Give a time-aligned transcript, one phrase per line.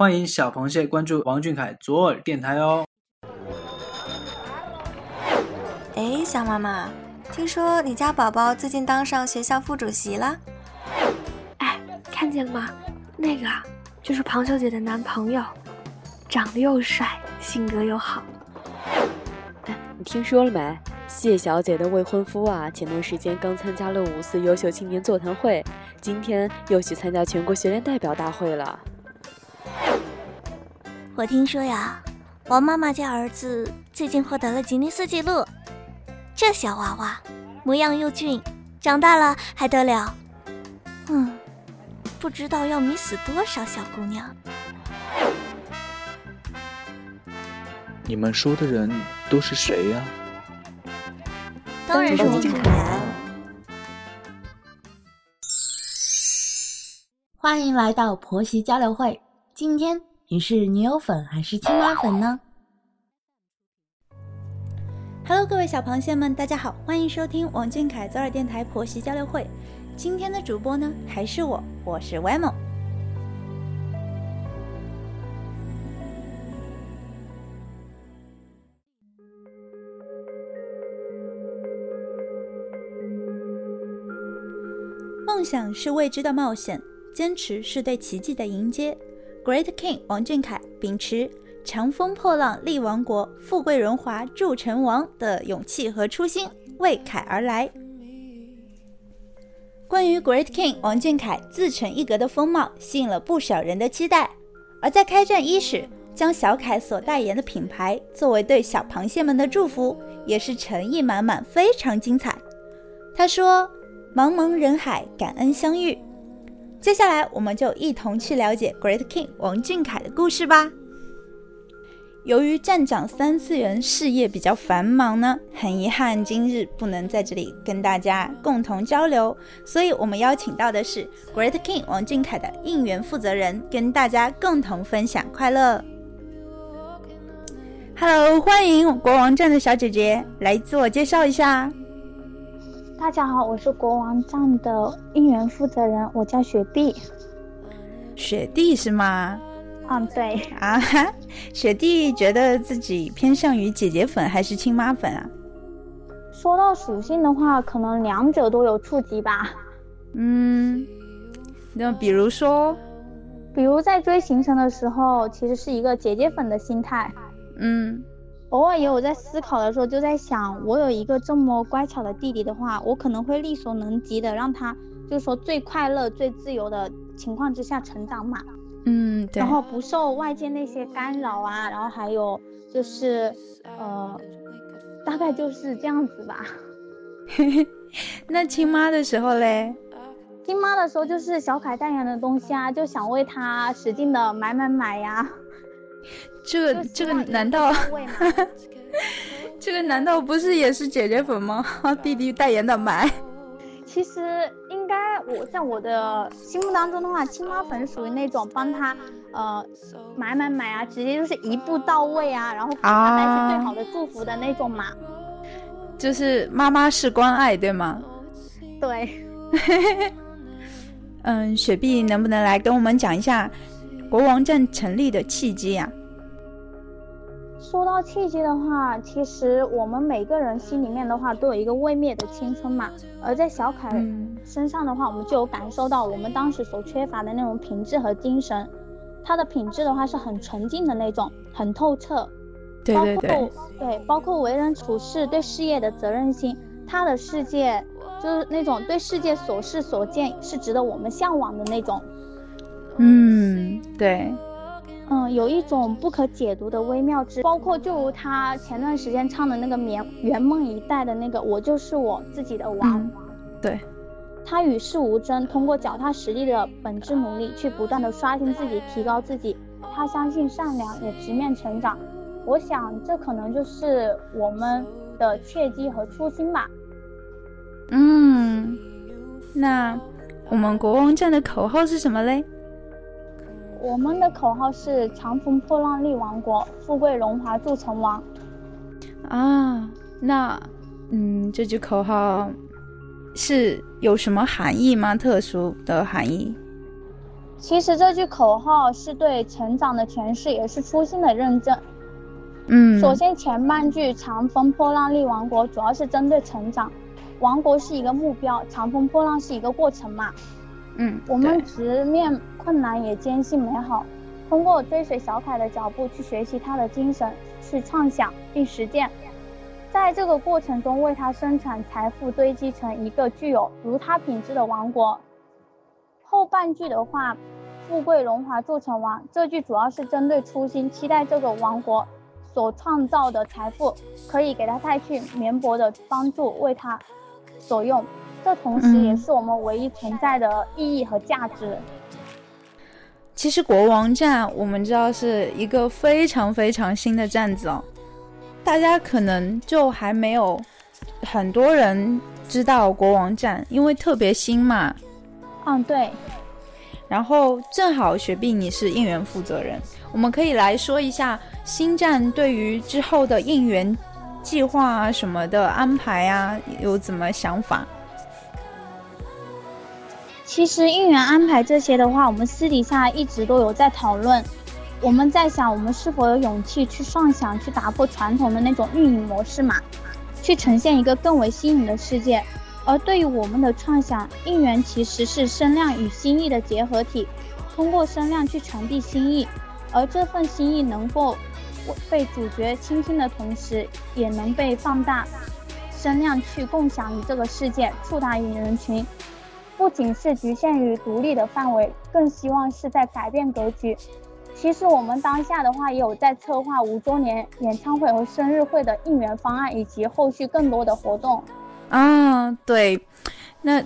[0.00, 2.86] 欢迎小螃蟹关注王俊凯左耳电台哦。
[5.94, 6.88] 哎，小妈妈，
[7.30, 10.34] 听说你家宝宝最近当上学校副主席了？
[11.58, 12.70] 哎，看见了吗？
[13.18, 13.62] 那个啊，
[14.02, 15.42] 就是庞小姐的男朋友，
[16.30, 18.22] 长得又帅，性格又好。
[19.66, 20.78] 哎，你听说了没？
[21.08, 25.62] 谢小姐的未婚夫啊，前段时间刚参加了五四优秀青年座谈会，
[26.00, 28.80] 今天又去参加全国学联代表大会了。
[31.20, 32.02] 我听说呀，
[32.46, 35.44] 王妈妈家儿子最近获得了吉尼斯纪录。
[36.34, 37.20] 这小娃娃
[37.62, 38.40] 模样又俊，
[38.80, 40.14] 长大了还得了？
[41.08, 41.38] 嗯，
[42.18, 44.34] 不知道要迷死多少小姑娘。
[48.04, 48.90] 你们说的人
[49.28, 50.02] 都是谁呀？
[51.86, 52.62] 当然是王俊凯。
[57.36, 59.20] 欢迎来到婆媳交流会，
[59.54, 60.00] 今天。
[60.32, 62.38] 你是女友粉还是亲妈粉呢
[65.26, 69.44] ？Hello，各位小螃蟹们，大家好，欢迎收听王俊凯左耳电台婆媳交流会。
[69.96, 72.54] 今天的主播呢，还是我，我是 Wemo。
[85.26, 86.80] 梦想是未知的冒险，
[87.12, 88.96] 坚持是对奇迹的迎接。
[89.42, 91.28] Great King 王俊凯秉持
[91.64, 96.46] “乘风破浪立王国，富贵荣华铸成王”的勇气和初心，
[96.78, 97.70] 为凯而来。
[99.88, 104.30] 关于 Great King 王俊凯自成一格的风貌，吸引了不少人的期待。
[104.82, 112.36] 而在开战伊始，将小凯所代言的品牌作为对小螃蟹们的祝福，也是诚意满满，非常精彩。
[113.14, 113.68] 他说
[114.14, 115.98] ：“茫茫人海，感恩相遇。”
[116.80, 120.70] 接下来，我们就一同去了解 Great King 王俊凯的故事吧。
[122.24, 135.84] 由于站长三次元事业比较繁忙呢，很遗憾今日不能在这里跟大家共同交流，所以我们邀请到的是 Great King 王俊凯的应援负责人，跟大家共同分享快乐。
[137.98, 141.70] Hello，欢迎国王站的小姐姐来自我介绍一下。
[143.00, 146.94] 大家好，我是国王站的应援负责人，我叫雪碧。
[148.14, 149.40] 雪弟是吗？
[149.88, 150.34] 嗯，对。
[150.60, 151.10] 啊哈，
[151.54, 155.26] 雪弟觉得自己偏向于姐姐粉还是亲妈粉啊？
[156.30, 159.50] 说到属性的话，可能两者都有触及吧。
[160.12, 160.86] 嗯，
[161.72, 162.76] 那比如说，
[163.54, 167.10] 比如在追行程的时候，其实是一个姐姐粉的心态。
[167.56, 168.04] 嗯。
[168.50, 174.76] 偶尔也有在思考的时候，就在想，我有一个这么乖巧的弟弟的话，我可能会力所能及的让他，
[175.08, 178.40] 就是说最快乐、最自由的情况之下成长嘛。
[178.86, 179.40] 嗯，对。
[179.40, 182.40] 然后不受外界那些干扰啊，然后还有
[182.72, 183.32] 就是，
[183.78, 184.18] 呃，
[185.06, 186.44] 大概就是这样子吧。
[188.26, 189.74] 那亲妈的时候嘞？
[190.44, 195.30] 亲妈的时候就是小凯代言的东西啊，就想为他使劲的买买买呀。
[196.44, 197.72] 这这个难道
[199.60, 201.64] 这个难道不是也是姐姐粉吗？
[202.02, 203.10] 弟弟代言的买。
[203.84, 204.20] 其实
[204.68, 204.94] 应该
[205.26, 208.96] 我在我的心目当中的话，青蛙粉属于那种帮他
[209.32, 209.64] 呃
[210.16, 214.86] 买买买啊，直接就是一步到位啊，然后给他带去最好的祝福的那种嘛。
[215.98, 218.00] 就是妈妈是关爱，对吗？
[218.80, 219.26] 对。
[221.22, 223.50] 嗯，雪碧能不能来跟我们讲一下
[224.08, 225.90] 国王站成立的契机呀？
[227.70, 232.90] 说到契机的话，其实我们每个人心里面的话都有一个未灭的青春嘛。
[233.22, 233.88] 而在小凯
[234.44, 238.68] 身上的话，我们就有感受到我们当时所缺乏的那种品质和精神。
[239.22, 242.28] 他的品质的话是很纯净的那种，很透彻。
[242.84, 243.52] 对对对。
[243.78, 246.56] 对，包括为人处事、对事业的责任心，
[246.88, 247.84] 他的世界
[248.20, 252.02] 就是那种对世界所事所见是值得我们向往的那种。
[252.96, 254.34] 嗯，对。
[255.10, 263.10] 嗯，有一种不可解读的微妙之，包括就如他前段时间唱的那个《圆圆梦一代》的那个“我就是我自己的王”，
[263.60, 263.80] 对，
[264.44, 269.56] 他与世无争，通过脚踏实地的本质努力去不断的刷新自己，提高自己。
[269.92, 271.98] 他相信善良，也直面成长。
[272.46, 274.86] 我想这可能就是我们
[275.18, 276.68] 的契机和初心吧。
[277.90, 278.78] 嗯，
[279.52, 279.98] 那
[280.48, 282.44] 我们国王站的口号是什么嘞？
[283.82, 288.22] 我们的口号是“长风破浪立王国，富贵荣华铸成王”。
[289.28, 289.88] 啊，
[290.20, 290.60] 那，
[291.10, 292.50] 嗯，这句口号
[293.34, 295.16] 是有什么含义吗？
[295.16, 296.54] 特殊的含义？
[297.56, 301.76] 其实这句口号是对成长的诠释，也是初心的认证。
[302.66, 306.92] 嗯，首先前半句“长风破浪立王国”主要是针对成长，
[307.38, 310.30] 王国是一个目标，长风破浪是一个过程嘛。
[310.96, 314.04] 嗯，我们直面困难也坚信美好，
[314.48, 317.32] 通过追随小凯的脚步去学习他的精神，
[317.62, 319.10] 去创想并实践，
[319.90, 325.18] 在这个过程中为他生产财富，堆积成一个具有如他品质的王国。
[326.22, 327.36] 后半句的话
[327.88, 332.06] ，“富贵荣华铸成王”，这句主要是针对初心，期待这个王国。
[332.52, 333.94] 所创造的财富
[334.28, 336.98] 可以给他带去绵薄的帮助，为他
[337.60, 338.04] 所用。
[338.44, 341.76] 这同时也是我们唯一存在的意义和价值。
[343.34, 347.82] 其实国王站我们知道是一个非常非常新的站子哦，
[348.62, 350.60] 大家可能就还没有
[351.22, 354.94] 很多人知道国王站，因为特别新嘛。
[355.64, 356.10] 嗯，对。
[357.08, 359.80] 然后正好雪碧你是应援负责人，
[360.12, 363.96] 我们可以来说一下新站对于之后的应援
[364.42, 367.86] 计划啊什么的安排啊有怎么想法？
[370.50, 374.44] 其实应援安排这些的话，我们私底下一直都有在讨论。
[375.00, 379.76] 我们在想，我们是否有勇气去创想，去打破传统的那种运营模式嘛，
[380.42, 382.42] 去呈现一个更为新颖的世界。
[382.84, 387.28] 而对于我们的创想，应援其实是声量与心意的结合体，
[387.76, 389.46] 通过声量去传递心意，
[389.92, 391.36] 而这份心意能够
[392.10, 395.24] 被主角倾听的同时，也能被放大
[395.96, 399.06] 声量去共享于这个世界，触达于人群。
[399.80, 403.96] 不仅是局限于独立的范围，更希望是在改变格局。
[404.54, 411.42] 其实我们当下的话，也有在策划五周年演唱会和生日会的应援方案，以及后续更多的活动。
[411.88, 413.00] 啊，对，
[413.62, 413.82] 那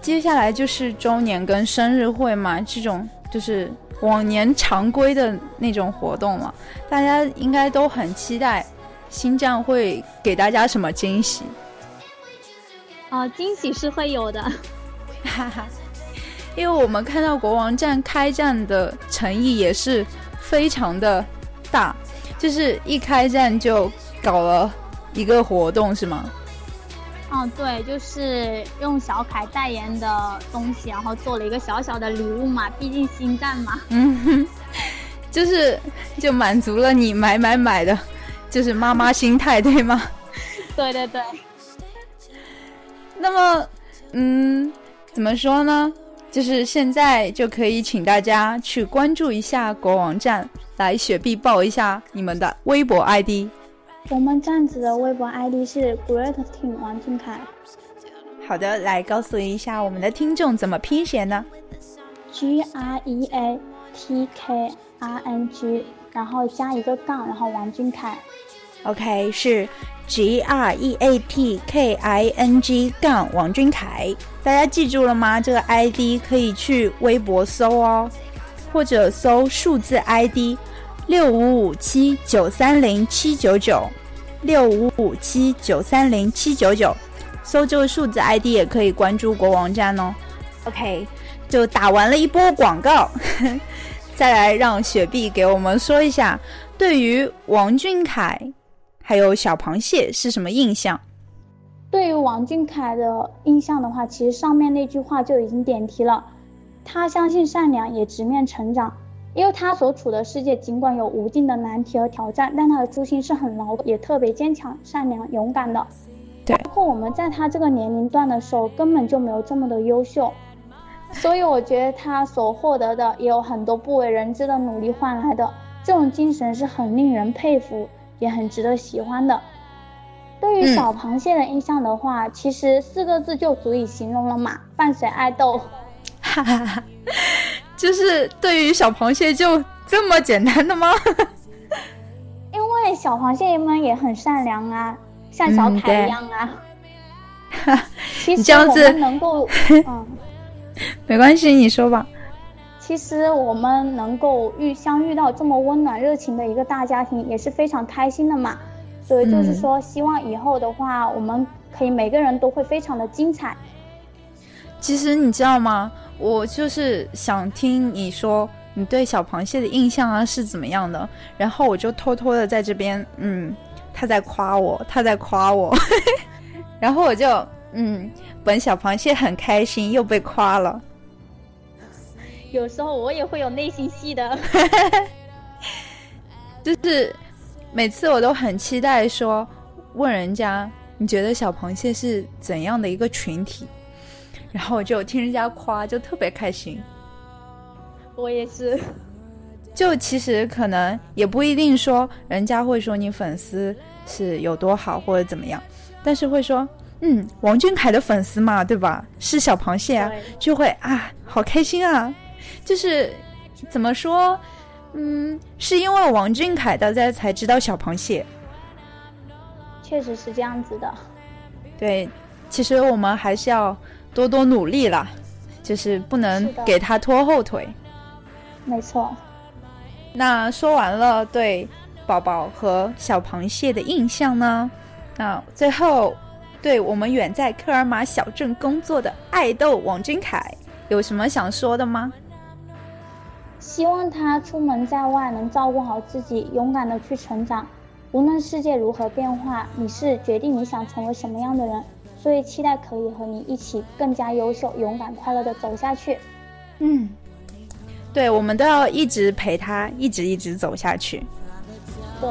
[0.00, 3.70] 接下来就是周年跟生日会嘛，这种就是
[4.00, 6.52] 往年常规的那种活动了，
[6.90, 8.66] 大家应该都很期待
[9.08, 11.44] 新站会给大家什么惊喜。
[13.10, 14.42] 啊，惊喜是会有的，
[15.26, 15.66] 哈哈，
[16.54, 20.06] 因为我们看到国王站开战的诚意也是
[20.40, 21.24] 非常的
[21.70, 21.94] 大，
[22.38, 23.90] 就是一开战就
[24.22, 24.72] 搞了
[25.12, 26.30] 一个活动，是吗？
[27.32, 33.80] 嗯，对，就是用小凯代言的东西，然后做了一个小小的礼物嘛，毕竟新站嘛。
[33.88, 34.46] 嗯，
[35.30, 35.78] 就是
[36.20, 37.98] 就满足了你买买买的，
[38.48, 40.00] 就是妈妈心态，对吗？
[40.76, 41.20] 对对对。
[43.18, 43.68] 那么，
[44.12, 44.72] 嗯，
[45.16, 45.90] 怎么说呢？
[46.30, 50.46] 就是现在就可以请大家去关注一下国王站，
[50.76, 53.48] 来雪碧报一下你们的微博 ID。
[54.10, 57.40] 我们站子的微博 ID 是 Great Team 王俊凯。
[58.46, 61.42] 好的，来告诉一下我们的听众怎么拼写呢
[62.30, 63.58] ？G R E A
[63.94, 68.18] T K R N G，然后加一个杠，然后王俊凯。
[68.82, 69.66] OK，是
[70.06, 74.14] G R E A T K I N G 杠王俊凯。
[74.42, 75.40] 大家记住了吗？
[75.40, 78.10] 这个 ID 可以去微博搜哦，
[78.72, 80.56] 或者搜数字 ID。
[81.08, 83.88] 六五五七九三零七九九，
[84.42, 86.92] 六五五七九三零七九九，
[87.44, 90.12] 搜这个数字 ID 也可以关注国王站哦。
[90.64, 91.06] OK，
[91.48, 93.08] 就打完了一波广告，
[94.16, 96.36] 再来让雪碧给我们说一下，
[96.76, 98.36] 对于王俊凯
[99.08, 100.98] 还有小螃蟹是什么印象？
[101.92, 106.24] 对于王俊凯的印象的话，其实上面那句话就已经点题了，
[106.84, 108.92] 他相信善良，也直面成长。
[109.32, 115.86] 因为他所处的世界尽管有无尽的难题和挑战，但他的初心是很牢固，也特别坚强、善良、勇敢的。
[116.44, 116.56] 对。
[116.64, 120.32] 包括我们在他这个年龄段的时候，根本就没有这么的优秀，
[121.12, 125.48] 所以我觉得他所获得的也有很多不为人知的努力换来的，
[125.84, 129.40] 这种精神是很令人佩服，也很值得喜欢的。
[130.40, 135.60] 对于小螃蟹的印象的话，其实四个字就足以形容了嘛，伴随爱豆。
[136.20, 136.82] 哈哈哈。
[137.76, 140.92] 就是对于小螃蟹就这么简单的吗？
[142.52, 144.96] 因为小螃蟹们也很善良啊，
[145.30, 146.54] 像小凯一样啊。
[148.26, 149.48] 你这样子能够，
[149.86, 150.06] 嗯，
[151.06, 152.06] 没关系，你说吧。
[152.86, 158.56] 其实我们能够遇相遇到这么温暖热情的一个大家庭，也是非常开心的嘛。
[159.02, 161.44] 所以就是说，希望以后的话，我们
[161.76, 163.56] 可以每个人都会非常的精彩。
[164.78, 165.90] 其实你知道吗？
[166.16, 173.52] 我就是想听你说你对小螃蟹的印象啊是怎么样的，然后我就偷偷的在这边，嗯，
[173.92, 175.74] 他在夸我，他在夸我，
[176.78, 178.08] 然后我就，嗯，
[178.44, 180.80] 本小螃蟹很开心，又被夸了，
[182.56, 184.38] 有时候我也会有内心戏的。
[186.64, 187.14] 就是
[187.72, 189.46] 每次我都很期待说，
[189.94, 193.66] 问人家你觉得小螃蟹是怎样的一个群体，
[194.50, 196.82] 然后我就听人家夸，就特别开心。
[198.16, 198.80] 我也是。
[199.74, 205.62] 就其实可能也不一定说人家会说你粉丝是有多好或者怎么样，
[206.02, 206.66] 但是会说，
[207.02, 209.04] 嗯，王俊凯的粉丝嘛，对吧？
[209.18, 212.12] 是小螃蟹啊，就会啊，好开心啊！
[212.64, 213.12] 就是
[213.68, 214.38] 怎么说，
[214.94, 218.24] 嗯，是因为王俊凯大家才知道小螃蟹。
[219.82, 220.92] 确实是这样子的。
[221.78, 222.08] 对，
[222.48, 223.76] 其实我们还是要
[224.12, 225.06] 多多努力啦，
[225.62, 227.68] 就是不能给他拖后腿。
[228.64, 229.14] 没错。
[230.12, 231.68] 那说完了对
[232.06, 234.70] 宝宝和小螃蟹的印象呢？
[235.16, 236.16] 那最后
[236.60, 240.52] 对我们远在科尔玛小镇工作的爱豆王俊凯
[240.88, 242.12] 有什么想说的吗？
[243.66, 247.66] 希望他出门在外能照顾好自己，勇敢的去成长。
[248.12, 251.82] 无论世界如何变化，你是决定你想成为什么样的人。
[252.16, 256.16] 所以期待可以和你一起更加优秀、勇敢、快乐的走下去。
[256.78, 257.10] 嗯。
[258.14, 261.26] 对，我们都要一直陪他，一直一直走下去。
[262.20, 262.30] 对。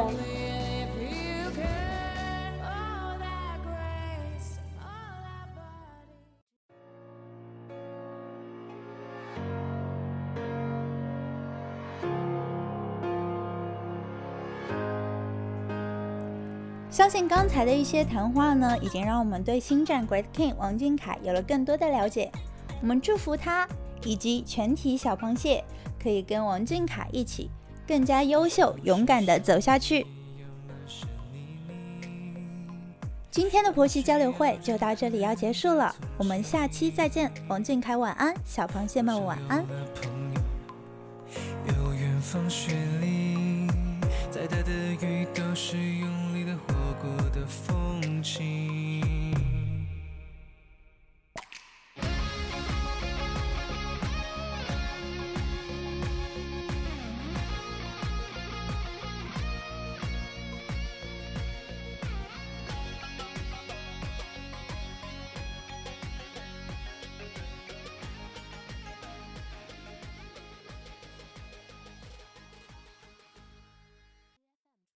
[16.95, 22.31] 相信刚才的一些谈话呢，已经让我们对星战 Great King 王俊凯有了更多的了解。
[22.79, 23.67] 我们祝福他。
[24.05, 25.63] 以及全体小螃蟹
[26.01, 27.49] 可以跟王俊凯一起
[27.87, 30.05] 更加优秀、勇敢的走下去。
[33.31, 37.31] 今天的婆媳交流会就到这里要结束了，我们下期再见。
[37.47, 39.65] 王俊凯晚安，小螃蟹们晚安。
[41.67, 43.67] 有远方雪里，
[44.29, 44.71] 再大的
[45.01, 46.74] 雨都是用力的活
[47.05, 48.84] 过的风景。